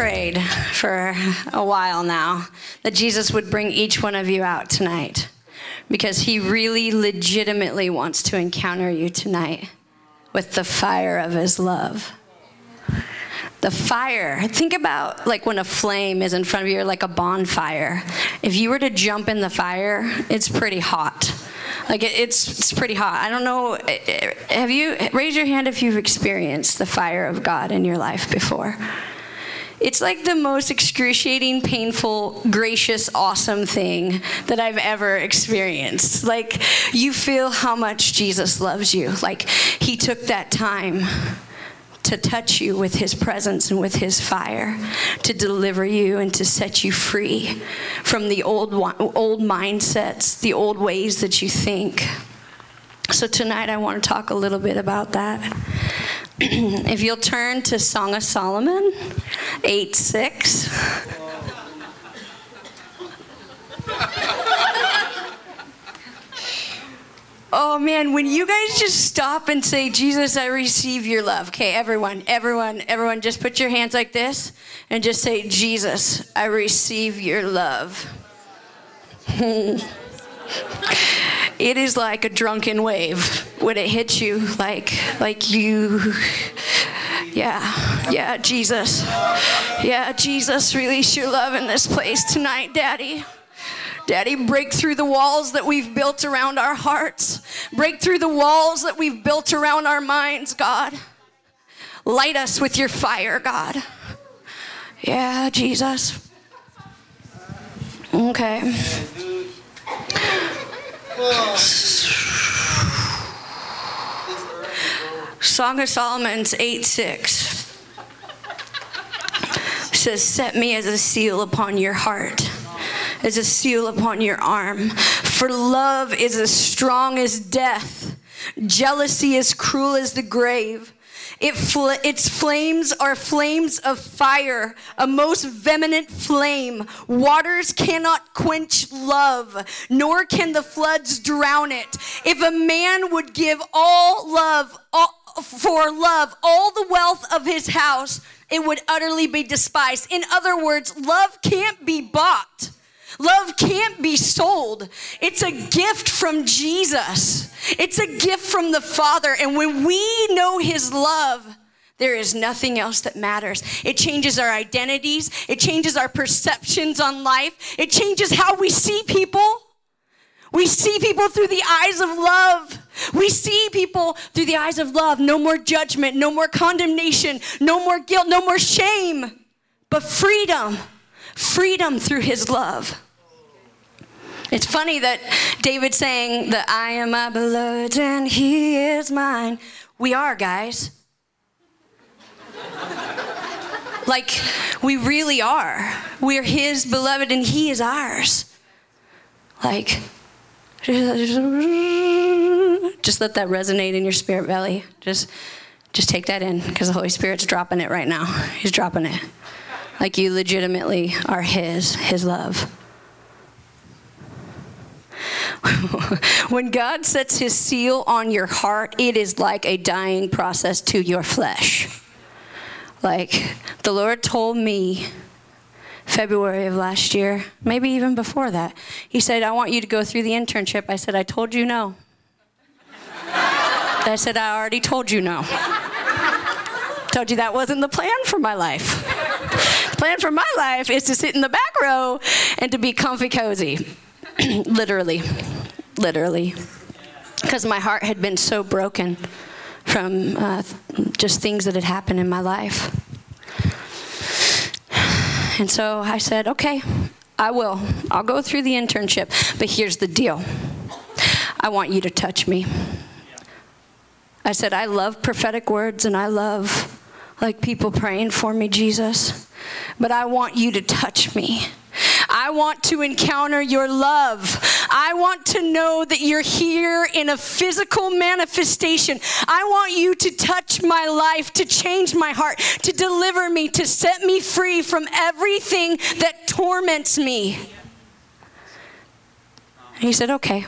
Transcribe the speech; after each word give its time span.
prayed 0.00 0.40
for 0.72 1.14
a 1.52 1.62
while 1.62 2.02
now 2.02 2.46
that 2.82 2.94
Jesus 2.94 3.32
would 3.32 3.50
bring 3.50 3.70
each 3.70 4.02
one 4.02 4.14
of 4.14 4.30
you 4.30 4.42
out 4.42 4.70
tonight 4.70 5.28
because 5.90 6.20
he 6.20 6.38
really 6.38 6.90
legitimately 6.90 7.90
wants 7.90 8.22
to 8.22 8.38
encounter 8.38 8.88
you 8.88 9.10
tonight 9.10 9.68
with 10.32 10.52
the 10.52 10.64
fire 10.64 11.18
of 11.18 11.32
his 11.32 11.58
love. 11.58 12.12
The 13.60 13.70
fire. 13.70 14.40
Think 14.48 14.72
about 14.72 15.26
like 15.26 15.44
when 15.44 15.58
a 15.58 15.64
flame 15.64 16.22
is 16.22 16.32
in 16.32 16.44
front 16.44 16.64
of 16.64 16.72
you, 16.72 16.82
like 16.82 17.02
a 17.02 17.08
bonfire. 17.08 18.02
If 18.42 18.56
you 18.56 18.70
were 18.70 18.78
to 18.78 18.88
jump 18.88 19.28
in 19.28 19.40
the 19.40 19.50
fire, 19.50 20.10
it's 20.30 20.48
pretty 20.48 20.78
hot. 20.78 21.30
Like 21.90 22.02
it, 22.02 22.18
it's 22.18 22.58
it's 22.58 22.72
pretty 22.72 22.94
hot. 22.94 23.22
I 23.22 23.28
don't 23.28 23.44
know. 23.44 23.74
Eh, 23.74 23.98
eh, 24.06 24.34
have 24.48 24.70
you 24.70 24.96
raise 25.12 25.36
your 25.36 25.44
hand 25.44 25.68
if 25.68 25.82
you've 25.82 25.98
experienced 25.98 26.78
the 26.78 26.86
fire 26.86 27.26
of 27.26 27.42
God 27.42 27.70
in 27.70 27.84
your 27.84 27.98
life 27.98 28.30
before? 28.30 28.78
It's 29.80 30.00
like 30.00 30.24
the 30.24 30.34
most 30.34 30.70
excruciating, 30.70 31.62
painful, 31.62 32.42
gracious, 32.50 33.08
awesome 33.14 33.64
thing 33.64 34.20
that 34.46 34.60
I've 34.60 34.76
ever 34.76 35.16
experienced. 35.16 36.24
Like, 36.24 36.62
you 36.92 37.12
feel 37.12 37.50
how 37.50 37.74
much 37.74 38.12
Jesus 38.12 38.60
loves 38.60 38.94
you. 38.94 39.12
Like, 39.22 39.48
He 39.48 39.96
took 39.96 40.22
that 40.22 40.50
time 40.50 41.04
to 42.02 42.16
touch 42.16 42.60
you 42.60 42.76
with 42.76 42.94
his 42.94 43.14
presence 43.14 43.70
and 43.70 43.78
with 43.78 43.96
his 43.96 44.20
fire, 44.20 44.76
to 45.22 45.32
deliver 45.32 45.84
you 45.84 46.18
and 46.18 46.32
to 46.34 46.44
set 46.44 46.82
you 46.82 46.90
free 46.90 47.62
from 48.02 48.28
the 48.28 48.42
old 48.42 48.72
old 48.74 49.40
mindsets, 49.40 50.40
the 50.40 50.52
old 50.52 50.78
ways 50.78 51.20
that 51.20 51.40
you 51.40 51.48
think. 51.48 52.08
So 53.10 53.26
tonight 53.26 53.68
I 53.68 53.76
want 53.76 54.02
to 54.02 54.08
talk 54.08 54.30
a 54.30 54.34
little 54.34 54.58
bit 54.58 54.76
about 54.76 55.12
that. 55.12 55.40
If 56.40 57.02
you'll 57.02 57.16
turn 57.16 57.62
to 57.62 57.78
Song 57.78 58.14
of 58.14 58.22
Solomon 58.22 58.92
8 59.64 59.94
6. 59.94 61.16
Oh 67.52 67.80
man, 67.80 68.12
when 68.12 68.26
you 68.26 68.46
guys 68.46 68.78
just 68.78 69.06
stop 69.06 69.48
and 69.48 69.64
say, 69.64 69.90
Jesus, 69.90 70.36
I 70.36 70.46
receive 70.46 71.04
your 71.04 71.22
love. 71.22 71.48
Okay, 71.48 71.74
everyone, 71.74 72.22
everyone, 72.28 72.82
everyone, 72.86 73.20
just 73.20 73.40
put 73.40 73.58
your 73.58 73.70
hands 73.70 73.92
like 73.92 74.12
this 74.12 74.52
and 74.88 75.02
just 75.02 75.20
say, 75.20 75.48
Jesus, 75.48 76.30
I 76.36 76.44
receive 76.44 77.20
your 77.20 77.42
love. 77.42 78.08
it 81.60 81.76
is 81.76 81.96
like 81.96 82.24
a 82.24 82.30
drunken 82.30 82.82
wave 82.82 83.40
when 83.60 83.76
it 83.76 83.88
hits 83.88 84.20
you, 84.20 84.38
like, 84.56 84.98
like 85.20 85.50
you. 85.50 86.14
Yeah, 87.32 88.10
yeah, 88.10 88.38
Jesus. 88.38 89.04
Yeah, 89.04 90.12
Jesus, 90.12 90.74
release 90.74 91.16
your 91.16 91.30
love 91.30 91.54
in 91.54 91.66
this 91.66 91.86
place 91.86 92.24
tonight, 92.32 92.72
Daddy. 92.72 93.24
Daddy, 94.06 94.34
break 94.34 94.72
through 94.72 94.94
the 94.94 95.04
walls 95.04 95.52
that 95.52 95.66
we've 95.66 95.94
built 95.94 96.24
around 96.24 96.58
our 96.58 96.74
hearts. 96.74 97.42
Break 97.72 98.00
through 98.00 98.18
the 98.18 98.28
walls 98.28 98.82
that 98.82 98.98
we've 98.98 99.22
built 99.22 99.52
around 99.52 99.86
our 99.86 100.00
minds, 100.00 100.54
God. 100.54 100.94
Light 102.06 102.36
us 102.36 102.58
with 102.58 102.78
your 102.78 102.88
fire, 102.88 103.38
God. 103.38 103.82
Yeah, 105.02 105.50
Jesus. 105.50 106.28
Okay. 108.12 108.74
Song 115.40 115.80
of 115.80 115.88
Solomon's 115.88 116.54
8 116.54 116.84
6 116.84 117.78
says, 119.92 120.22
Set 120.22 120.54
me 120.56 120.74
as 120.74 120.86
a 120.86 120.96
seal 120.96 121.42
upon 121.42 121.76
your 121.76 121.92
heart 121.92 122.50
as 123.22 123.36
a 123.36 123.44
seal 123.44 123.86
upon 123.86 124.20
your 124.20 124.40
arm. 124.40 124.90
For 124.90 125.50
love 125.50 126.12
is 126.12 126.36
as 126.36 126.50
strong 126.50 127.18
as 127.18 127.38
death, 127.38 128.16
jealousy 128.66 129.36
as 129.36 129.54
cruel 129.54 129.94
as 129.94 130.14
the 130.14 130.22
grave. 130.22 130.92
It 131.40 131.56
fl- 131.56 131.96
its 132.04 132.28
flames 132.28 132.92
are 132.92 133.16
flames 133.16 133.78
of 133.78 133.98
fire, 133.98 134.74
a 134.98 135.06
most 135.06 135.44
vehement 135.44 136.10
flame. 136.10 136.86
Waters 137.08 137.72
cannot 137.72 138.34
quench 138.34 138.92
love, 138.92 139.64
nor 139.88 140.26
can 140.26 140.52
the 140.52 140.62
floods 140.62 141.18
drown 141.18 141.72
it. 141.72 141.96
If 142.26 142.42
a 142.42 142.50
man 142.50 143.10
would 143.10 143.32
give 143.32 143.62
all 143.72 144.30
love, 144.30 144.76
all, 144.92 145.14
for 145.42 145.90
love, 145.90 146.34
all 146.42 146.72
the 146.72 146.86
wealth 146.90 147.24
of 147.32 147.46
his 147.46 147.68
house, 147.68 148.20
it 148.50 148.66
would 148.66 148.80
utterly 148.86 149.26
be 149.26 149.42
despised. 149.42 150.08
In 150.10 150.22
other 150.30 150.62
words, 150.62 150.94
love 150.98 151.40
can't 151.40 151.86
be 151.86 152.02
bought. 152.02 152.70
Love 153.20 153.54
can't 153.58 154.00
be 154.00 154.16
sold. 154.16 154.88
It's 155.20 155.42
a 155.42 155.52
gift 155.52 156.08
from 156.08 156.46
Jesus, 156.46 157.52
it's 157.78 157.98
a 157.98 158.06
gift 158.06 158.40
from 158.46 158.72
the 158.72 158.80
Father. 158.80 159.36
And 159.38 159.54
when 159.54 159.84
we 159.84 160.28
know 160.28 160.58
His 160.58 160.90
love, 160.90 161.56
there 161.98 162.16
is 162.16 162.34
nothing 162.34 162.78
else 162.78 163.02
that 163.02 163.16
matters. 163.16 163.62
It 163.84 163.98
changes 163.98 164.38
our 164.38 164.50
identities, 164.50 165.30
it 165.50 165.60
changes 165.60 165.98
our 165.98 166.08
perceptions 166.08 166.98
on 166.98 167.22
life, 167.22 167.78
it 167.78 167.90
changes 167.90 168.32
how 168.32 168.54
we 168.54 168.70
see 168.70 169.02
people. 169.06 169.66
We 170.50 170.66
see 170.66 170.98
people 170.98 171.28
through 171.28 171.48
the 171.48 171.62
eyes 171.62 172.00
of 172.00 172.08
love. 172.08 172.78
We 173.14 173.28
see 173.28 173.68
people 173.70 174.14
through 174.32 174.46
the 174.46 174.56
eyes 174.56 174.78
of 174.78 174.92
love. 174.92 175.20
No 175.20 175.38
more 175.38 175.58
judgment, 175.58 176.16
no 176.16 176.30
more 176.32 176.48
condemnation, 176.48 177.38
no 177.60 177.84
more 177.84 178.00
guilt, 178.00 178.26
no 178.28 178.40
more 178.40 178.58
shame, 178.58 179.44
but 179.90 180.02
freedom. 180.02 180.78
Freedom 181.36 181.98
through 181.98 182.20
his 182.20 182.48
love. 182.48 183.00
It's 184.50 184.66
funny 184.66 184.98
that 184.98 185.20
David 185.62 185.94
saying 185.94 186.50
that 186.50 186.68
I 186.68 186.92
am 186.92 187.12
my 187.12 187.30
beloved 187.30 187.98
and 187.98 188.26
he 188.26 188.76
is 188.76 189.10
mine. 189.10 189.58
We 189.98 190.12
are, 190.12 190.34
guys. 190.34 190.90
like, 194.06 194.40
we 194.82 194.96
really 194.96 195.40
are. 195.40 195.94
We're 196.20 196.42
his 196.42 196.84
beloved 196.84 197.30
and 197.30 197.44
he 197.44 197.70
is 197.70 197.80
ours. 197.80 198.46
Like, 199.62 200.00
just 200.82 201.40
let 203.20 203.34
that 203.34 203.48
resonate 203.48 203.94
in 203.94 204.02
your 204.02 204.12
spirit 204.12 204.46
belly. 204.46 204.84
Just 205.00 205.30
just 205.92 206.08
take 206.08 206.26
that 206.26 206.40
in 206.40 206.60
because 206.60 206.86
the 206.86 206.94
Holy 206.94 207.08
Spirit's 207.08 207.44
dropping 207.44 207.80
it 207.80 207.90
right 207.90 208.06
now. 208.06 208.24
He's 208.58 208.70
dropping 208.70 209.06
it. 209.06 209.20
Like 209.98 210.18
you 210.18 210.32
legitimately 210.32 211.14
are 211.26 211.42
his, 211.42 211.96
his 211.96 212.24
love. 212.24 212.72
When 216.48 216.70
God 216.70 217.04
sets 217.04 217.38
his 217.38 217.54
seal 217.54 218.04
on 218.06 218.30
your 218.30 218.46
heart, 218.46 218.94
it 218.98 219.16
is 219.16 219.38
like 219.38 219.64
a 219.66 219.76
dying 219.76 220.28
process 220.28 220.80
to 220.82 221.00
your 221.00 221.22
flesh. 221.22 222.00
Like 223.02 223.54
the 223.82 223.92
Lord 223.92 224.22
told 224.22 224.56
me 224.56 225.06
February 226.04 226.66
of 226.66 226.74
last 226.74 227.14
year, 227.14 227.44
maybe 227.62 227.88
even 227.90 228.14
before 228.14 228.50
that, 228.50 228.76
He 229.08 229.20
said, 229.20 229.42
I 229.42 229.52
want 229.52 229.70
you 229.72 229.80
to 229.80 229.86
go 229.86 230.04
through 230.04 230.24
the 230.24 230.32
internship. 230.32 230.84
I 230.88 230.96
said, 230.96 231.14
I 231.14 231.22
told 231.22 231.54
you 231.54 231.64
no. 231.64 231.94
I 233.32 234.16
said, 234.16 234.36
I 234.36 234.56
already 234.56 234.80
told 234.80 235.10
you 235.10 235.20
no. 235.20 235.42
told 237.12 237.30
you 237.30 237.36
that 237.36 237.52
wasn't 237.54 237.80
the 237.80 237.88
plan 237.88 238.16
for 238.24 238.38
my 238.38 238.54
life. 238.54 239.04
the 239.90 239.96
plan 239.96 240.18
for 240.18 240.30
my 240.30 240.46
life 240.56 240.90
is 240.90 241.04
to 241.04 241.14
sit 241.14 241.34
in 241.34 241.40
the 241.40 241.48
back 241.48 241.80
row 241.80 242.18
and 242.58 242.72
to 242.72 242.78
be 242.78 242.92
comfy 242.92 243.28
cozy. 243.28 243.86
literally, 244.66 245.22
literally, 245.98 246.54
because 247.42 247.66
my 247.66 247.78
heart 247.78 248.02
had 248.02 248.22
been 248.22 248.36
so 248.36 248.62
broken 248.62 249.16
from 249.84 250.36
uh, 250.36 250.62
just 251.18 251.40
things 251.40 251.64
that 251.64 251.74
had 251.74 251.84
happened 251.84 252.20
in 252.20 252.28
my 252.28 252.40
life. 252.40 252.96
And 255.60 255.70
so 255.70 256.00
I 256.00 256.18
said, 256.18 256.48
okay, 256.48 256.80
I 257.38 257.50
will. 257.50 257.80
I'll 258.10 258.22
go 258.22 258.40
through 258.40 258.62
the 258.62 258.72
internship, 258.72 259.58
but 259.58 259.70
here's 259.70 259.98
the 259.98 260.06
deal 260.06 260.42
I 261.60 261.68
want 261.68 261.90
you 261.90 262.00
to 262.00 262.10
touch 262.10 262.48
me. 262.48 262.66
I 264.44 264.52
said, 264.52 264.72
I 264.72 264.86
love 264.86 265.20
prophetic 265.20 265.68
words 265.68 266.04
and 266.06 266.16
I 266.16 266.28
love 266.28 266.98
like 267.40 267.60
people 267.60 267.90
praying 267.90 268.30
for 268.30 268.54
me, 268.54 268.68
Jesus, 268.68 269.50
but 269.98 270.10
I 270.10 270.24
want 270.24 270.56
you 270.56 270.72
to 270.72 270.80
touch 270.80 271.34
me. 271.34 271.66
I 272.30 272.50
want 272.50 272.82
to 272.84 273.02
encounter 273.02 273.60
your 273.60 273.88
love. 273.88 274.58
I 274.90 275.14
want 275.14 275.44
to 275.46 275.62
know 275.62 276.04
that 276.04 276.20
you're 276.20 276.42
here 276.42 277.06
in 277.12 277.28
a 277.28 277.36
physical 277.36 278.10
manifestation. 278.10 279.18
I 279.48 279.64
want 279.64 279.92
you 279.92 280.14
to 280.14 280.30
touch 280.36 280.82
my 280.82 281.06
life, 281.06 281.52
to 281.54 281.64
change 281.64 282.14
my 282.14 282.30
heart, 282.30 282.58
to 282.58 282.92
deliver 282.92 283.50
me, 283.50 283.68
to 283.70 283.86
set 283.86 284.22
me 284.22 284.40
free 284.40 284.82
from 284.82 285.06
everything 285.12 285.96
that 286.18 286.46
torments 286.46 287.18
me. 287.18 287.58
And 289.94 290.04
he 290.04 290.12
said, 290.12 290.30
Okay. 290.30 290.66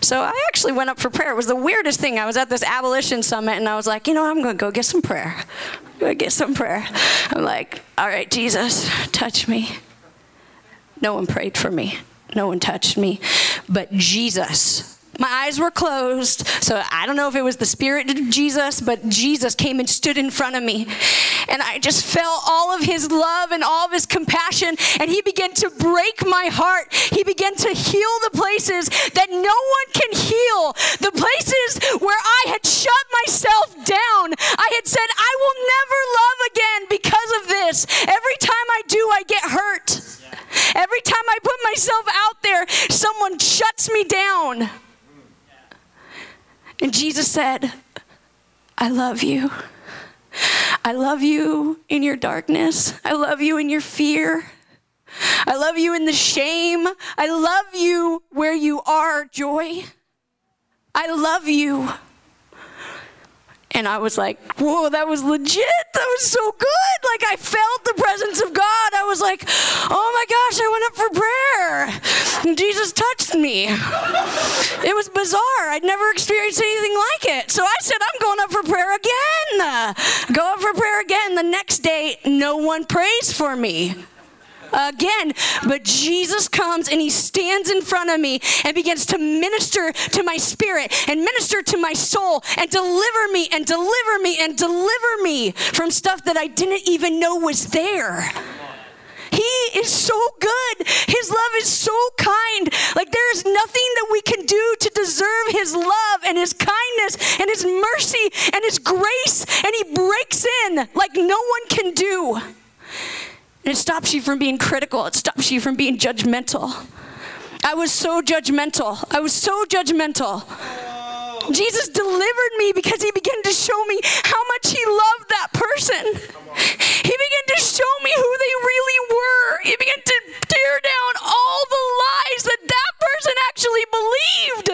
So 0.00 0.20
I 0.20 0.44
actually 0.48 0.72
went 0.72 0.90
up 0.90 0.98
for 0.98 1.08
prayer. 1.08 1.30
It 1.30 1.36
was 1.36 1.46
the 1.46 1.56
weirdest 1.56 1.98
thing. 1.98 2.18
I 2.18 2.26
was 2.26 2.36
at 2.36 2.50
this 2.50 2.62
abolition 2.62 3.22
summit 3.22 3.52
and 3.52 3.66
I 3.66 3.76
was 3.76 3.86
like, 3.86 4.06
you 4.06 4.12
know, 4.12 4.24
I'm 4.24 4.42
going 4.42 4.54
to 4.54 4.60
go 4.60 4.70
get 4.70 4.84
some 4.84 5.00
prayer. 5.00 5.34
I'm 5.38 5.98
going 5.98 6.18
to 6.18 6.24
get 6.24 6.32
some 6.32 6.54
prayer. 6.54 6.86
I'm 7.30 7.42
like, 7.42 7.80
all 7.96 8.06
right, 8.06 8.30
Jesus, 8.30 8.90
touch 9.12 9.48
me. 9.48 9.70
No 11.00 11.14
one 11.14 11.26
prayed 11.26 11.56
for 11.56 11.70
me. 11.70 11.98
No 12.34 12.48
one 12.48 12.60
touched 12.60 12.96
me. 12.96 13.20
But 13.68 13.92
Jesus 13.92 14.94
my 15.18 15.28
eyes 15.28 15.60
were 15.60 15.70
closed, 15.70 16.46
so 16.62 16.82
I 16.90 17.06
don't 17.06 17.16
know 17.16 17.28
if 17.28 17.36
it 17.36 17.42
was 17.42 17.56
the 17.56 17.66
Spirit 17.66 18.10
of 18.10 18.30
Jesus, 18.30 18.80
but 18.80 19.08
Jesus 19.08 19.54
came 19.54 19.78
and 19.78 19.88
stood 19.88 20.18
in 20.18 20.30
front 20.30 20.56
of 20.56 20.62
me. 20.62 20.86
And 21.48 21.62
I 21.62 21.78
just 21.78 22.04
felt 22.04 22.40
all 22.48 22.74
of 22.74 22.82
his 22.82 23.10
love 23.10 23.52
and 23.52 23.62
all 23.62 23.86
of 23.86 23.92
his 23.92 24.06
compassion, 24.06 24.76
and 25.00 25.10
he 25.10 25.22
began 25.22 25.52
to 25.54 25.70
break 25.70 26.26
my 26.26 26.46
heart. 26.50 26.92
He 26.92 27.22
began 27.22 27.54
to 27.56 27.68
heal 27.68 28.14
the 28.24 28.30
places 28.32 28.88
that 28.88 29.30
no 29.30 29.38
one 29.38 29.88
can 29.92 30.12
heal, 30.12 30.72
the 31.00 31.12
places 31.14 32.00
where 32.00 32.18
I 32.18 32.48
had 32.48 32.66
shut 32.66 33.04
myself 33.24 33.74
down. 33.84 34.34
I 34.58 34.70
had 34.74 34.86
said, 34.86 35.08
I 35.16 35.32
will 35.42 35.58
never 35.76 36.00
love 36.18 36.38
again 36.50 36.82
because 36.90 37.42
of 37.42 37.48
this. 37.48 37.86
Every 38.02 38.36
time 38.40 38.66
I 38.70 38.82
do, 38.88 39.10
I 39.12 39.22
get 39.26 39.42
hurt. 39.44 40.00
Every 40.74 41.00
time 41.02 41.24
I 41.28 41.38
put 41.42 41.56
myself 41.64 42.06
out 42.12 42.42
there, 42.42 42.66
someone 42.88 43.38
shuts 43.38 43.90
me 43.92 44.04
down. 44.04 44.70
And 46.80 46.82
Jesus 46.94 47.28
said, 47.28 47.72
I 48.78 48.88
love 48.88 49.24
you. 49.24 49.50
I 50.84 50.92
love 50.92 51.22
you 51.22 51.80
in 51.88 52.04
your 52.04 52.14
darkness. 52.14 52.94
I 53.04 53.14
love 53.14 53.40
you 53.40 53.58
in 53.58 53.68
your 53.68 53.80
fear. 53.80 54.44
I 55.44 55.56
love 55.56 55.76
you 55.76 55.92
in 55.96 56.04
the 56.04 56.12
shame. 56.12 56.86
I 57.18 57.28
love 57.28 57.74
you 57.74 58.22
where 58.30 58.54
you 58.54 58.80
are, 58.82 59.24
joy. 59.24 59.82
I 60.94 61.12
love 61.12 61.48
you. 61.48 61.88
And 63.74 63.88
I 63.88 63.98
was 63.98 64.16
like, 64.16 64.38
whoa, 64.54 64.88
that 64.88 65.08
was 65.08 65.22
legit. 65.24 65.66
That 65.94 66.06
was 66.06 66.30
so 66.30 66.52
good. 66.52 66.98
Like, 67.12 67.24
I 67.26 67.36
felt 67.36 67.84
the 67.84 67.94
presence 68.00 68.40
of 68.40 68.54
God. 68.54 68.94
I 68.94 69.04
was 69.04 69.20
like, 69.20 69.44
oh 69.46 70.10
my 70.14 70.24
gosh, 70.30 70.60
I 70.62 70.68
went 70.70 70.84
up 70.86 70.94
for 70.94 71.10
prayer. 71.20 72.48
And 72.48 72.56
Jesus 72.56 72.92
touched 72.92 73.34
me. 73.34 73.66
It 74.86 74.94
was 74.94 75.08
bizarre. 75.08 75.70
I'd 75.70 75.82
never 75.82 76.08
experienced 76.10 76.60
anything 76.60 76.94
like 76.94 77.42
it. 77.42 77.50
So 77.50 77.64
I 77.64 77.74
said, 77.80 77.98
I'm 78.00 78.20
going 78.20 78.38
up 78.40 78.52
for 78.52 78.62
prayer 78.62 78.94
again. 78.94 79.94
Go 80.32 80.52
up 80.52 80.60
for 80.60 80.72
prayer 80.72 81.00
again. 81.00 81.34
The 81.34 81.42
next 81.42 81.80
day, 81.80 82.18
no 82.24 82.56
one 82.56 82.84
prays 82.84 83.32
for 83.32 83.56
me 83.56 83.94
again. 84.74 85.32
But 85.66 85.84
Jesus 85.84 86.48
comes 86.48 86.88
and 86.88 87.00
he 87.00 87.10
stands 87.10 87.70
in 87.70 87.82
front 87.82 88.10
of 88.10 88.20
me 88.20 88.40
and 88.64 88.74
begins 88.74 89.06
to 89.06 89.18
minister 89.18 89.92
to 89.92 90.22
my 90.22 90.36
spirit 90.36 90.92
and 91.08 91.20
minister 91.20 91.62
to 91.62 91.76
my 91.76 91.92
soul 91.92 92.42
and 92.58 92.68
deliver 92.70 93.28
me 93.32 93.48
and 93.52 93.64
deliver 93.64 94.18
me 94.20 94.38
and 94.40 94.56
deliver 94.56 95.22
me 95.22 95.52
from 95.52 95.90
stuff 95.90 96.24
that 96.24 96.36
I 96.36 96.46
didn't 96.46 96.88
even 96.88 97.20
know 97.20 97.36
was 97.36 97.68
there. 97.68 98.30
He 99.30 99.78
is 99.78 99.90
so 99.90 100.18
good. 100.38 100.86
His 100.86 101.28
love 101.28 101.52
is 101.58 101.68
so 101.68 101.96
kind. 102.16 102.72
Like 102.94 103.10
there 103.10 103.32
is 103.32 103.44
nothing 103.44 103.90
that 103.96 104.08
we 104.12 104.22
can 104.22 104.46
do 104.46 104.74
to 104.78 104.90
deserve 104.94 105.48
his 105.48 105.74
love 105.74 106.20
and 106.24 106.38
his 106.38 106.52
kindness 106.52 107.40
and 107.40 107.50
his 107.50 107.64
mercy 107.64 108.30
and 108.52 108.62
his 108.64 108.78
grace. 108.78 109.44
And 109.64 109.74
he 109.74 109.94
breaks 109.94 110.46
in 110.66 110.88
like 110.94 111.16
no 111.16 111.36
one 111.36 111.68
can 111.68 111.94
do. 111.94 112.40
And 113.64 113.72
it 113.72 113.76
stops 113.76 114.12
you 114.12 114.20
from 114.20 114.38
being 114.38 114.58
critical, 114.58 115.06
it 115.06 115.14
stops 115.14 115.50
you 115.50 115.60
from 115.60 115.74
being 115.74 115.96
judgmental. 115.96 116.86
I 117.64 117.72
was 117.72 117.90
so 117.90 118.20
judgmental. 118.20 119.02
I 119.10 119.20
was 119.20 119.32
so 119.32 119.64
judgmental. 119.64 120.44
Jesus 121.50 121.88
delivered 121.88 122.54
me 122.58 122.72
because 122.72 123.02
he 123.02 123.10
began 123.12 123.42
to 123.42 123.52
show 123.52 123.84
me 123.86 124.00
how 124.04 124.42
much 124.52 124.68
he 124.68 124.84
loved 124.84 125.28
that 125.32 125.48
person. 125.52 126.04
He 127.04 127.14
began 127.16 127.44
to 127.56 127.58
show 127.60 127.92
me 128.04 128.12
who 128.16 128.30
they 128.36 128.54
really 128.68 129.00
were. 129.16 129.48
He 129.64 129.76
began 129.76 130.00
to 130.04 130.16
tear 130.44 130.74
down 130.84 131.12
all 131.24 131.60
the 131.68 131.84
lies 132.04 132.42
that 132.44 132.62
that 132.68 132.92
person 133.00 133.34
actually 133.48 133.86
believed 133.88 134.68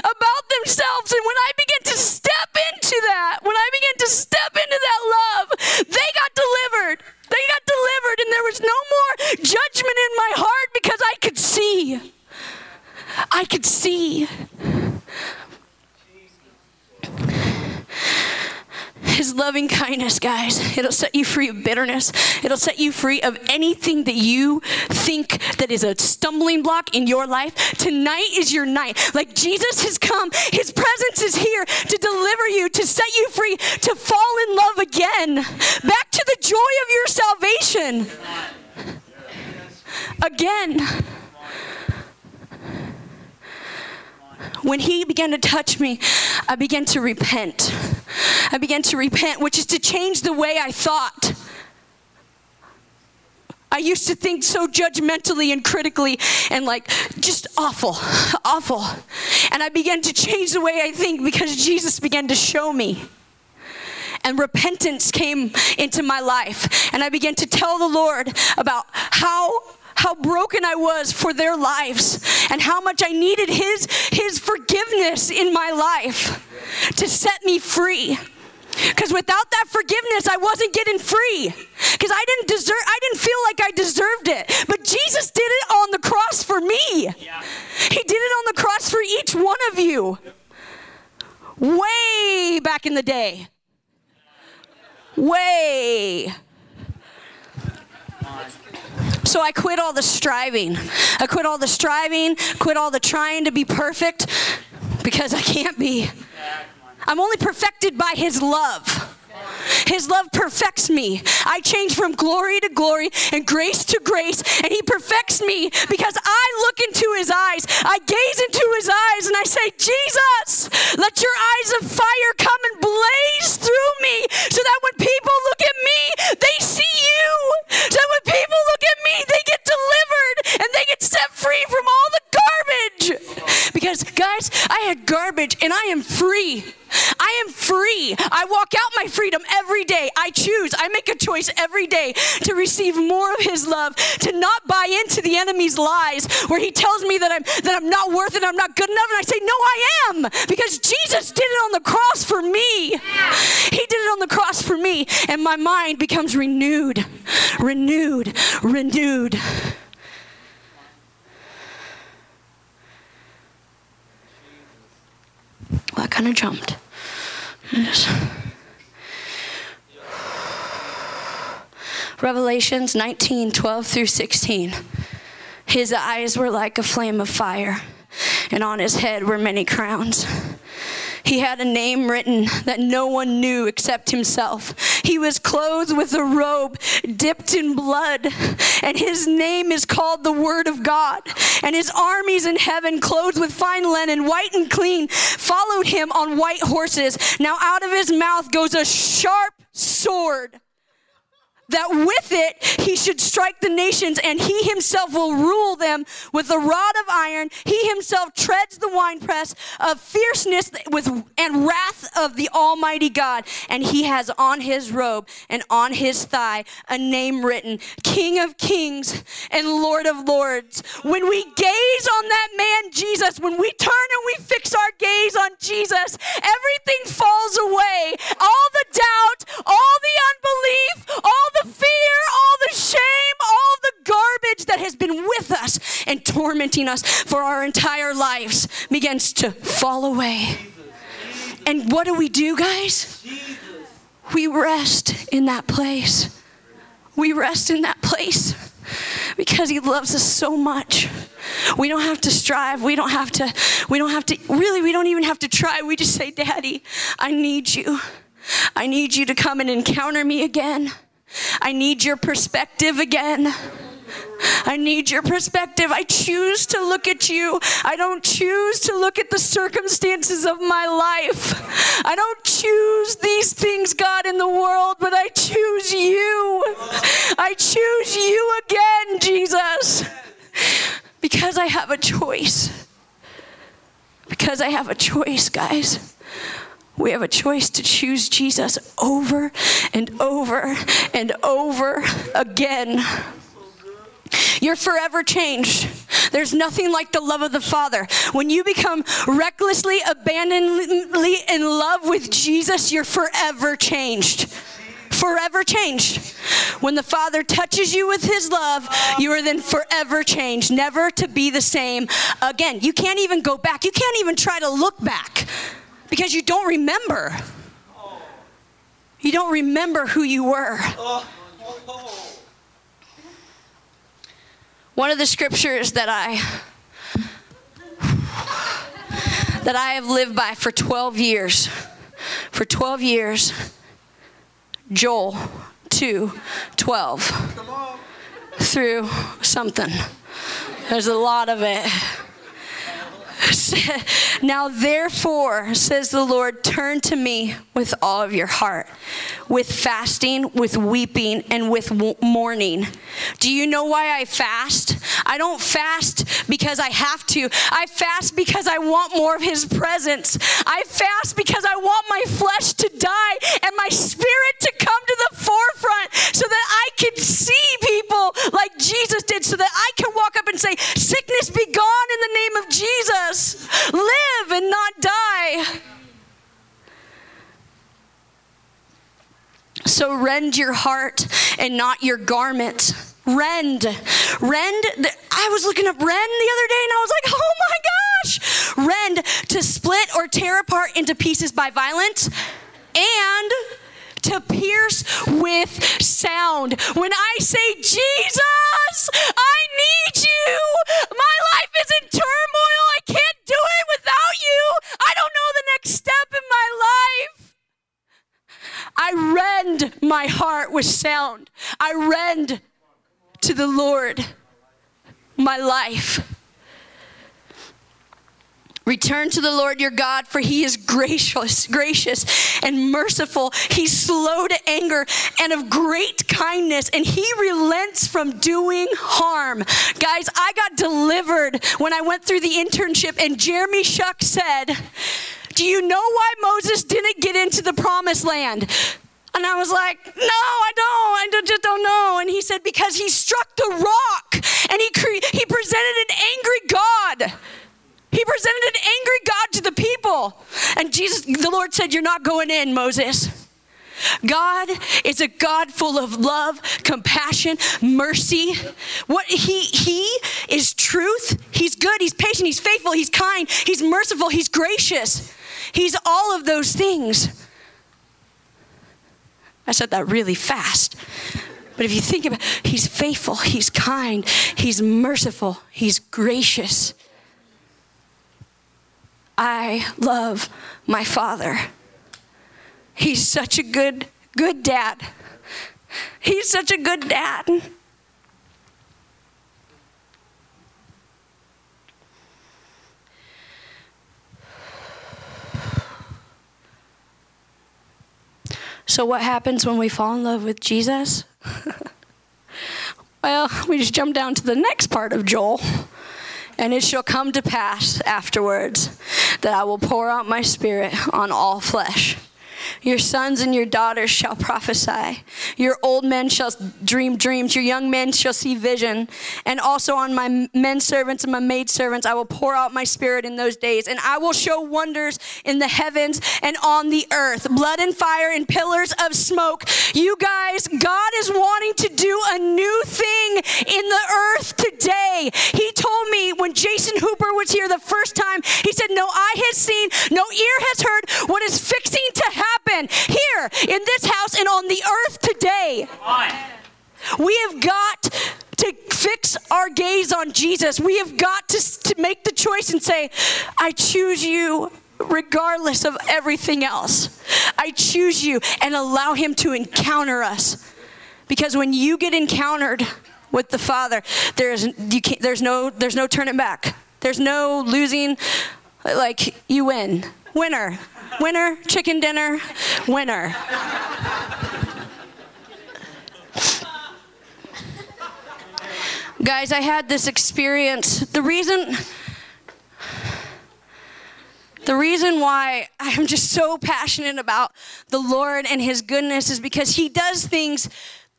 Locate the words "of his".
143.32-143.66, 197.82-198.12, 359.36-359.64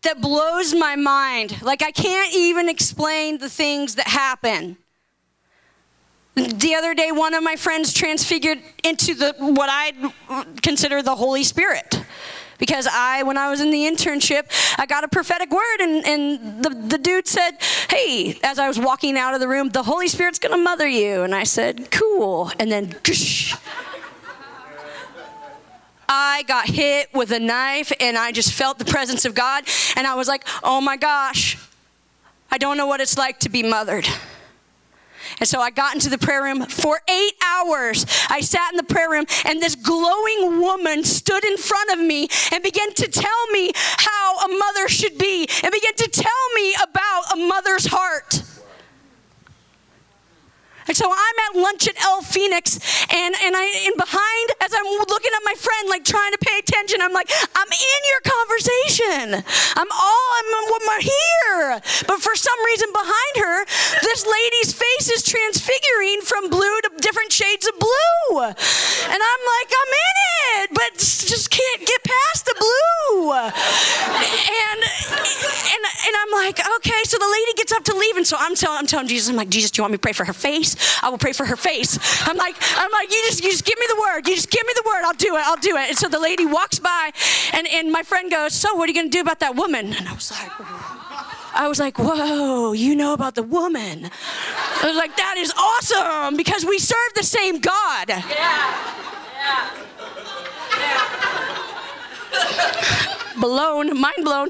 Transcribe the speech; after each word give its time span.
that 0.04 0.22
blows 0.22 0.74
my 0.74 0.96
mind. 0.96 1.62
Like 1.62 1.82
I 1.82 1.92
can't 1.92 2.36
even 2.36 2.70
explain 2.70 3.38
the 3.38 3.50
things 3.50 3.96
that 3.96 4.08
happen. 4.08 4.78
The 6.38 6.76
other 6.76 6.94
day, 6.94 7.12
one 7.12 7.34
of 7.34 7.44
my 7.44 7.56
friends 7.56 7.92
transfigured 7.94 8.60
into 8.84 9.16
the 9.16 9.34
what 9.40 9.70
I 9.72 10.46
consider 10.62 11.02
the 11.02 11.16
Holy 11.16 11.44
Spirit. 11.44 12.04
Because 12.60 12.88
I, 12.88 13.24
when 13.24 13.38
I 13.38 13.50
was 13.50 13.60
in 13.60 13.72
the 13.72 13.86
internship, 13.86 14.46
I 14.78 14.86
got 14.86 15.04
a 15.04 15.08
prophetic 15.08 15.52
word, 15.52 15.80
and, 15.80 16.06
and 16.06 16.64
the, 16.64 16.70
the 16.70 16.98
dude 17.00 17.28
said, 17.28 17.58
Hey, 17.90 18.40
as 18.44 18.60
I 18.60 18.68
was 18.68 18.78
walking 18.78 19.18
out 19.18 19.34
of 19.34 19.40
the 19.40 19.48
room, 19.48 19.70
the 19.70 19.82
Holy 19.82 20.08
Spirit's 20.08 20.38
gonna 20.38 20.58
mother 20.58 20.88
you. 20.88 21.24
And 21.24 21.34
I 21.34 21.44
said, 21.44 21.90
Cool. 21.90 22.52
And 22.60 22.72
then, 22.72 22.96
I 26.08 26.44
got 26.48 26.68
hit 26.68 27.12
with 27.16 27.32
a 27.32 27.40
knife, 27.40 27.92
and 28.00 28.16
I 28.16 28.32
just 28.32 28.54
felt 28.54 28.78
the 28.78 28.86
presence 28.86 29.26
of 29.26 29.34
God, 29.34 29.64
and 29.96 30.06
I 30.06 30.14
was 30.14 30.28
like, 30.28 30.48
Oh 30.64 30.82
my 30.82 30.98
gosh, 30.98 31.58
I 32.52 32.60
don't 32.60 32.78
know 32.78 32.86
what 32.86 33.02
it's 33.02 33.18
like 33.18 33.40
to 33.40 33.50
be 33.50 33.64
mothered. 33.64 34.08
And 35.40 35.48
so 35.48 35.60
I 35.60 35.70
got 35.70 35.94
into 35.94 36.10
the 36.10 36.18
prayer 36.18 36.44
room 36.44 36.66
for 36.66 37.02
eight 37.10 37.34
hours. 37.46 38.06
I 38.30 38.42
sat 38.42 38.72
in 38.72 38.78
the 38.78 38.84
prayer 38.84 39.10
room, 39.10 39.26
and 39.46 39.62
this 39.62 39.76
glowing 39.76 40.60
woman 40.60 41.04
stood 41.04 41.44
in 41.46 41.58
front 41.58 41.92
of 41.92 42.00
me 42.00 42.28
and 42.52 42.64
began 42.64 42.94
to 42.94 43.08
tell 43.08 43.48
me 43.52 43.72
how 43.76 44.46
a 44.46 44.58
mother 44.58 44.88
should 44.88 45.18
be, 45.18 45.48
and 45.64 45.72
began 45.72 45.94
to 45.96 46.08
tell 46.10 46.54
me 46.56 46.76
about 46.82 47.34
a 47.34 47.38
mother's 47.38 47.88
heart. 47.88 48.42
And 50.88 50.96
so 50.96 51.12
I'm 51.12 51.38
at 51.50 51.62
lunch 51.62 51.88
at 51.88 52.00
El 52.04 52.22
Fenix, 52.22 52.80
and, 53.14 53.36
and 53.44 53.56
I 53.56 53.66
in 53.86 53.96
behind 53.98 54.48
as 54.64 54.72
I'm 54.74 54.88
looking 55.08 55.32
at 55.36 55.44
my 55.44 55.56
friend, 55.56 55.90
like 55.90 56.04
trying 56.04 56.32
to 56.32 56.40
pay 56.40 56.60
attention. 56.60 57.02
I'm 57.02 57.14
like, 57.14 57.30
I'm 57.56 57.72
in 57.72 58.02
your 58.08 58.22
conversation. 58.24 59.44
I'm 59.76 59.92
all 59.92 60.28
I'm, 60.40 60.48
I'm 60.56 61.02
here. 61.02 61.82
But 62.08 62.20
for 62.22 62.36
some 62.36 62.60
reason 62.66 62.90
behind 62.92 63.34
her, 63.38 63.66
this 64.02 64.26
lady's 64.26 64.74
face 64.74 65.10
is 65.12 65.24
transfiguring 65.24 66.22
from 66.22 66.50
blue 66.50 66.82
to 66.82 66.87
different 67.02 67.32
shades 67.32 67.68
of 67.68 67.78
blue. 67.80 68.42
And 68.42 69.22
I'm 69.24 69.44
like, 69.56 69.70
I'm 69.72 69.92
in 70.06 70.16
it, 70.62 70.70
but 70.74 70.98
just 70.98 71.50
can't 71.50 71.86
get 71.86 72.04
past 72.04 72.46
the 72.46 72.56
blue. 72.58 73.32
And 73.34 74.80
and 74.82 75.84
and 76.08 76.16
I'm 76.16 76.32
like, 76.32 76.60
okay. 76.78 77.02
So 77.04 77.18
the 77.18 77.28
lady 77.28 77.54
gets 77.56 77.72
up 77.72 77.84
to 77.86 77.96
leave, 77.96 78.18
and 78.18 78.26
so 78.26 78.38
I'm 78.40 78.56
telling 78.56 78.80
I'm 78.80 78.88
telling 78.88 79.08
Jesus, 79.08 79.30
I'm 79.30 79.36
like, 79.36 79.50
Jesus, 79.50 79.72
do 79.72 79.80
you 79.80 79.84
want 79.84 79.92
me 79.92 79.98
to 79.98 80.02
pray 80.02 80.14
for 80.14 80.26
her 80.26 80.34
face? 80.34 80.76
I 81.04 81.10
will 81.10 81.18
pray 81.18 81.34
for 81.34 81.46
her 81.46 81.56
face. 81.56 81.98
I'm 82.28 82.38
like, 82.38 82.56
I'm 82.76 82.92
like, 82.92 83.12
you 83.12 83.24
just, 83.28 83.44
you 83.44 83.52
just 83.52 83.66
give 83.66 83.78
me 83.80 83.86
the 83.90 84.00
word. 84.00 84.28
You 84.28 84.36
just 84.36 84.52
give 84.52 84.66
me 84.66 84.74
the 84.76 84.84
word. 84.86 85.04
I'll 85.04 85.14
do 85.14 85.36
it. 85.36 85.42
I'll 85.46 85.58
do 85.58 85.76
it. 85.78 85.90
And 85.90 85.98
so 85.98 86.08
the 86.08 86.20
lady 86.20 86.46
walks 86.46 86.80
by, 86.80 87.12
and, 87.54 87.68
and 87.68 87.92
my 87.92 88.04
friend 88.04 88.30
goes, 88.32 88.54
so 88.54 88.76
what 88.76 88.86
are 88.86 88.92
you 88.92 88.96
going 88.96 89.10
to 89.12 89.18
do 89.18 89.22
about 89.22 89.40
that 89.40 89.56
woman? 89.56 89.94
And 89.94 90.08
I 90.08 90.14
was 90.14 90.32
like, 90.32 90.97
I 91.58 91.68
was 91.68 91.80
like, 91.80 91.98
whoa, 91.98 92.74
you 92.74 92.96
know 92.96 93.14
about 93.14 93.36
the 93.36 93.44
woman. 93.44 94.10
I 94.82 94.88
was 94.88 94.96
like, 94.96 95.16
that 95.18 95.36
is 95.38 95.52
awesome 95.52 96.38
because 96.38 96.64
we 96.66 96.78
serve 96.80 97.14
the 97.16 97.24
same 97.24 97.60
God. 97.60 98.10
Yeah. 98.10 98.24
Yeah. 99.36 99.70
yeah 100.80 101.28
blown, 103.40 104.00
mind 104.00 104.24
blown. 104.24 104.50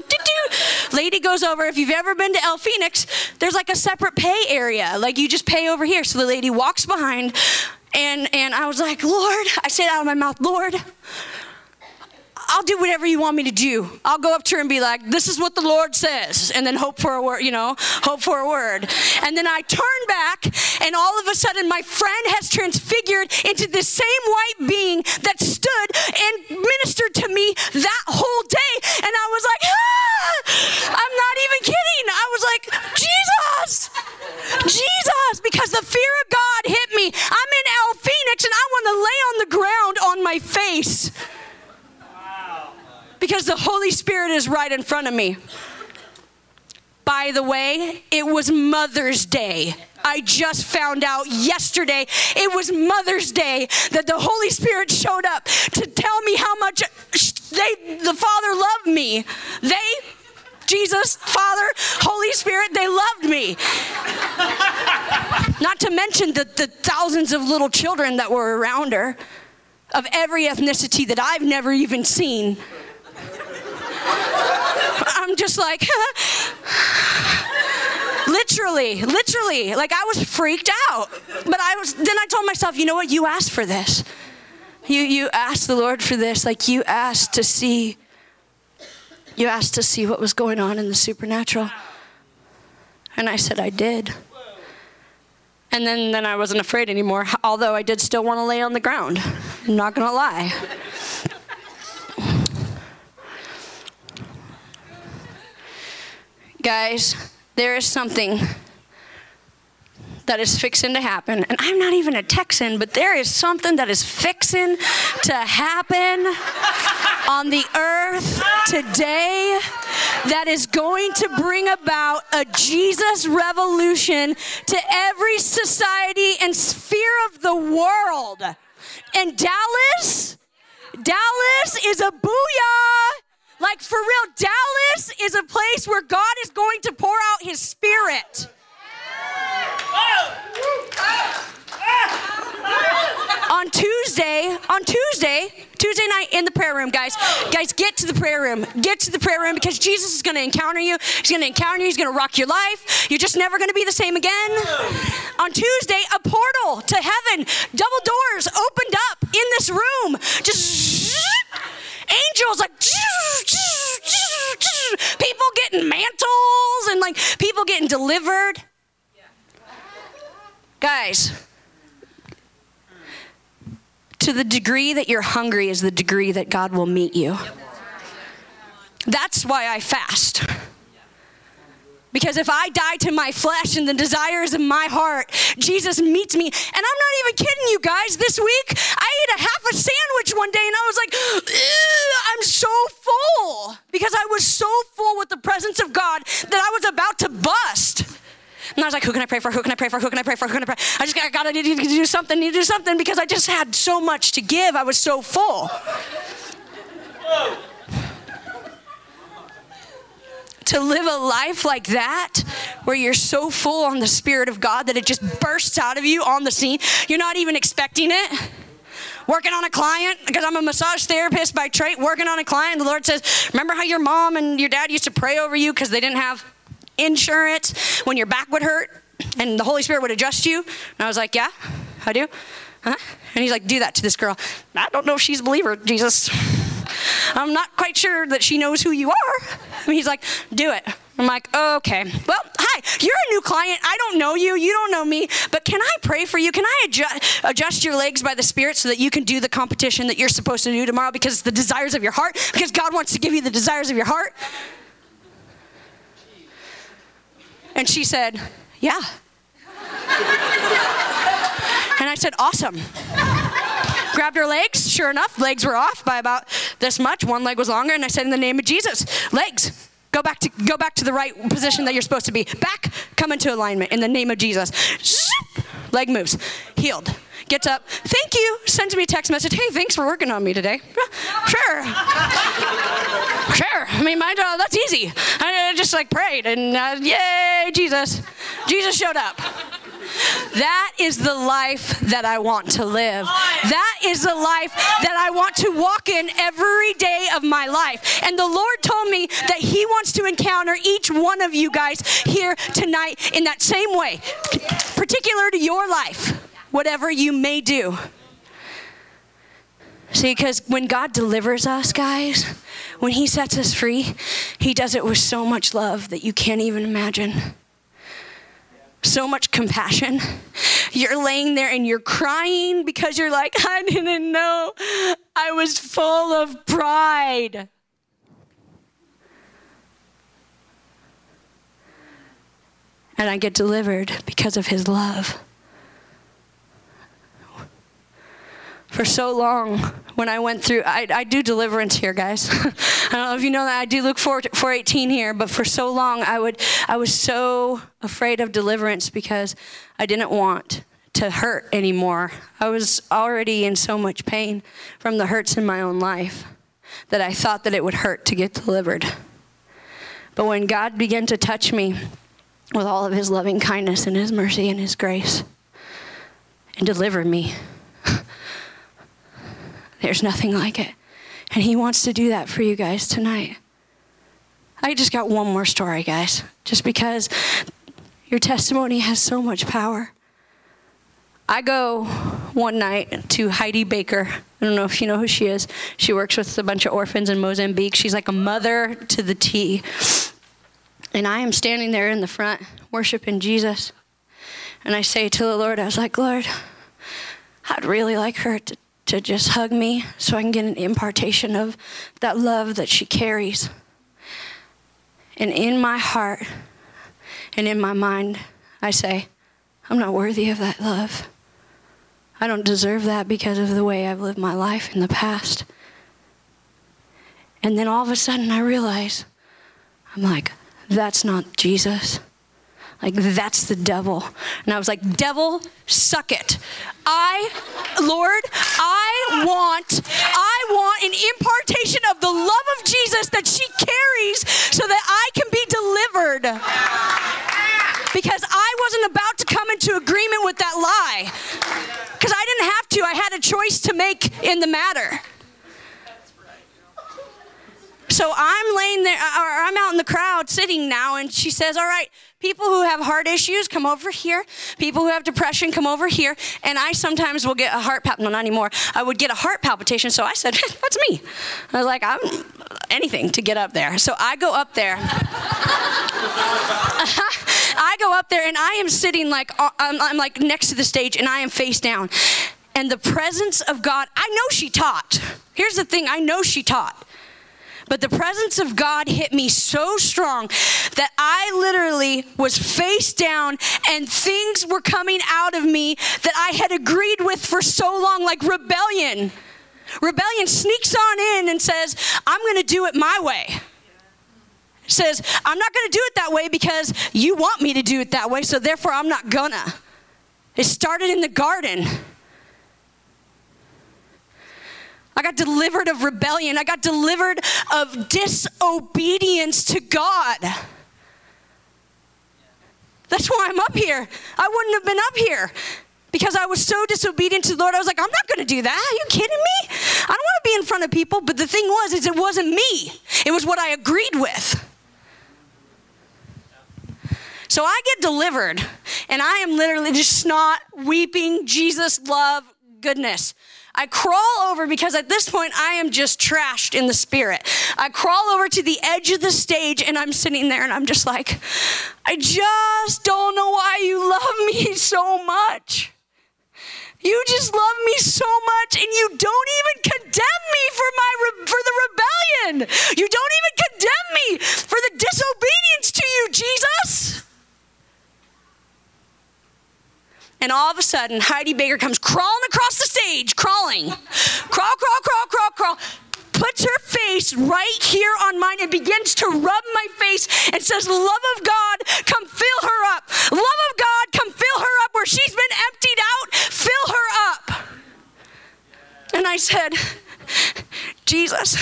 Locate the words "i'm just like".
74.08-75.82, 540.72-541.38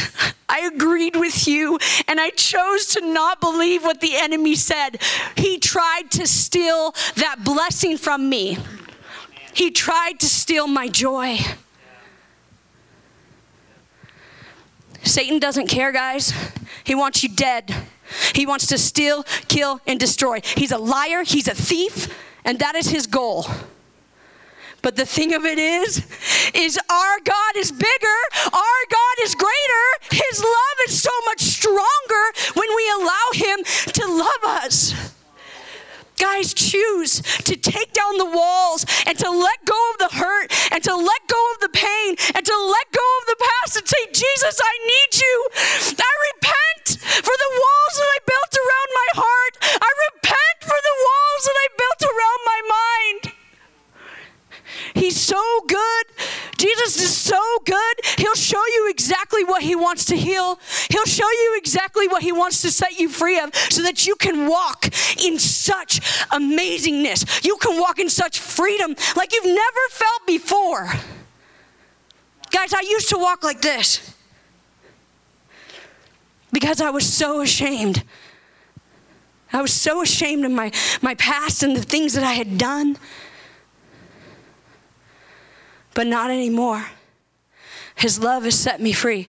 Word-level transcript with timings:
I 0.48 0.68
agreed 0.74 1.14
with 1.14 1.46
you 1.46 1.78
and 2.09 2.20
I 2.20 2.30
chose 2.30 2.87
to 2.87 3.00
not 3.00 3.40
believe 3.40 3.85
what 3.85 4.00
the 4.00 4.16
enemy 4.16 4.56
said. 4.56 5.00
He 5.37 5.59
tried 5.59 6.11
to 6.12 6.26
steal 6.26 6.92
that 7.14 7.44
blessing 7.44 7.96
from 7.96 8.28
me, 8.28 8.59
he 9.54 9.70
tried 9.70 10.18
to 10.20 10.26
steal 10.26 10.66
my 10.66 10.88
joy. 10.88 11.38
Satan 15.04 15.38
doesn't 15.38 15.68
care, 15.68 15.92
guys. 15.92 16.32
He 16.82 16.96
wants 16.96 17.22
you 17.22 17.28
dead. 17.28 17.72
He 18.35 18.44
wants 18.44 18.66
to 18.66 18.78
steal, 18.78 19.22
kill, 19.46 19.80
and 19.87 20.00
destroy. 20.00 20.40
He's 20.42 20.72
a 20.72 20.78
liar, 20.78 21.22
he's 21.22 21.46
a 21.46 21.54
thief, 21.54 22.12
and 22.44 22.59
that 22.59 22.74
is 22.74 22.88
his 22.88 23.06
goal. 23.06 23.46
But 24.87 24.94
the 24.94 25.05
thing 25.05 25.35
of 25.35 25.44
it 25.44 25.59
is, 25.59 26.07
is 26.55 26.79
our 26.79 27.18
God 27.25 27.57
is 27.57 27.72
bigger, 27.72 28.18
our 28.55 28.83
God 28.87 29.16
is 29.22 29.35
greater. 29.35 29.87
His 30.12 30.38
love 30.38 30.79
is 30.87 31.03
so 31.03 31.11
much 31.25 31.40
stronger 31.40 32.25
when 32.55 32.68
we 32.70 32.85
allow 32.94 33.27
Him 33.35 33.59
to 33.66 34.07
love 34.07 34.62
us. 34.62 34.94
Guys, 36.16 36.55
choose 36.55 37.18
to 37.18 37.57
take 37.57 37.94
down 37.94 38.16
the 38.18 38.31
walls 38.31 38.87
and 39.09 39.18
to 39.18 39.29
let 39.29 39.59
go 39.64 39.90
of 39.90 39.99
the 39.99 40.16
hurt 40.18 40.55
and 40.70 40.85
to 40.85 40.94
let 40.94 41.27
go 41.27 41.42
of 41.55 41.59
the 41.66 41.75
pain 41.75 42.14
and 42.37 42.46
to 42.46 42.55
let 42.55 42.87
go 42.94 43.07
of 43.18 43.27
the 43.27 43.42
past 43.42 43.79
and 43.79 43.88
say, 43.88 44.07
Jesus, 44.14 44.55
I 44.62 44.75
need 44.87 45.18
you. 45.18 45.37
I 45.99 46.14
repent 46.31 47.03
for 47.03 47.35
the 47.35 47.51
walls 47.59 47.94
that 47.99 48.11
I 48.14 48.18
built 48.22 48.53
around 48.55 48.90
my 48.94 49.09
heart. 49.18 49.83
I 49.83 49.90
repent 50.14 50.59
for 50.62 50.79
the 50.79 50.96
walls 51.03 51.42
that 51.42 51.59
I 51.59 51.68
built 51.75 52.03
around 52.07 52.40
my 52.46 52.61
mind. 52.70 53.37
He's 54.94 55.20
so 55.20 55.42
good. 55.66 56.07
Jesus 56.57 56.96
is 57.01 57.14
so 57.14 57.40
good. 57.64 57.94
He'll 58.16 58.35
show 58.35 58.62
you 58.75 58.88
exactly 58.90 59.44
what 59.44 59.62
He 59.62 59.76
wants 59.87 60.05
to 60.07 60.16
heal. 60.16 60.59
He'll 60.90 61.05
show 61.05 61.31
you 61.42 61.55
exactly 61.57 62.09
what 62.09 62.22
He 62.22 62.33
wants 62.33 62.62
to 62.62 62.70
set 62.70 62.99
you 62.99 63.09
free 63.09 63.38
of 63.38 63.55
so 63.55 63.83
that 63.83 64.07
you 64.07 64.16
can 64.16 64.49
walk 64.49 64.87
in 65.25 65.38
such 65.38 66.01
amazingness. 66.31 67.44
You 67.44 67.57
can 67.57 67.81
walk 67.81 67.99
in 67.99 68.11
such 68.11 68.40
freedom 68.40 68.94
like 69.14 69.33
you've 69.33 69.53
never 69.64 69.83
felt 69.90 70.27
before. 70.27 70.92
Guys, 72.51 72.72
I 72.75 72.81
used 72.81 73.09
to 73.11 73.18
walk 73.18 73.44
like 73.44 73.61
this 73.62 74.14
because 76.53 76.81
I 76.81 76.90
was 76.90 77.07
so 77.07 77.40
ashamed. 77.40 78.03
I 79.53 79.62
was 79.62 79.72
so 79.72 80.03
ashamed 80.03 80.44
of 80.44 80.51
my, 80.51 80.72
my 81.01 81.14
past 81.14 81.62
and 81.62 81.77
the 81.77 81.83
things 81.83 82.14
that 82.14 82.25
I 82.25 82.33
had 82.33 82.59
done 82.59 82.99
but 85.96 86.07
not 86.07 86.31
anymore. 86.31 86.85
His 87.96 88.20
love 88.20 88.44
has 88.44 88.57
set 88.57 88.81
me 88.81 88.92
free. 88.92 89.27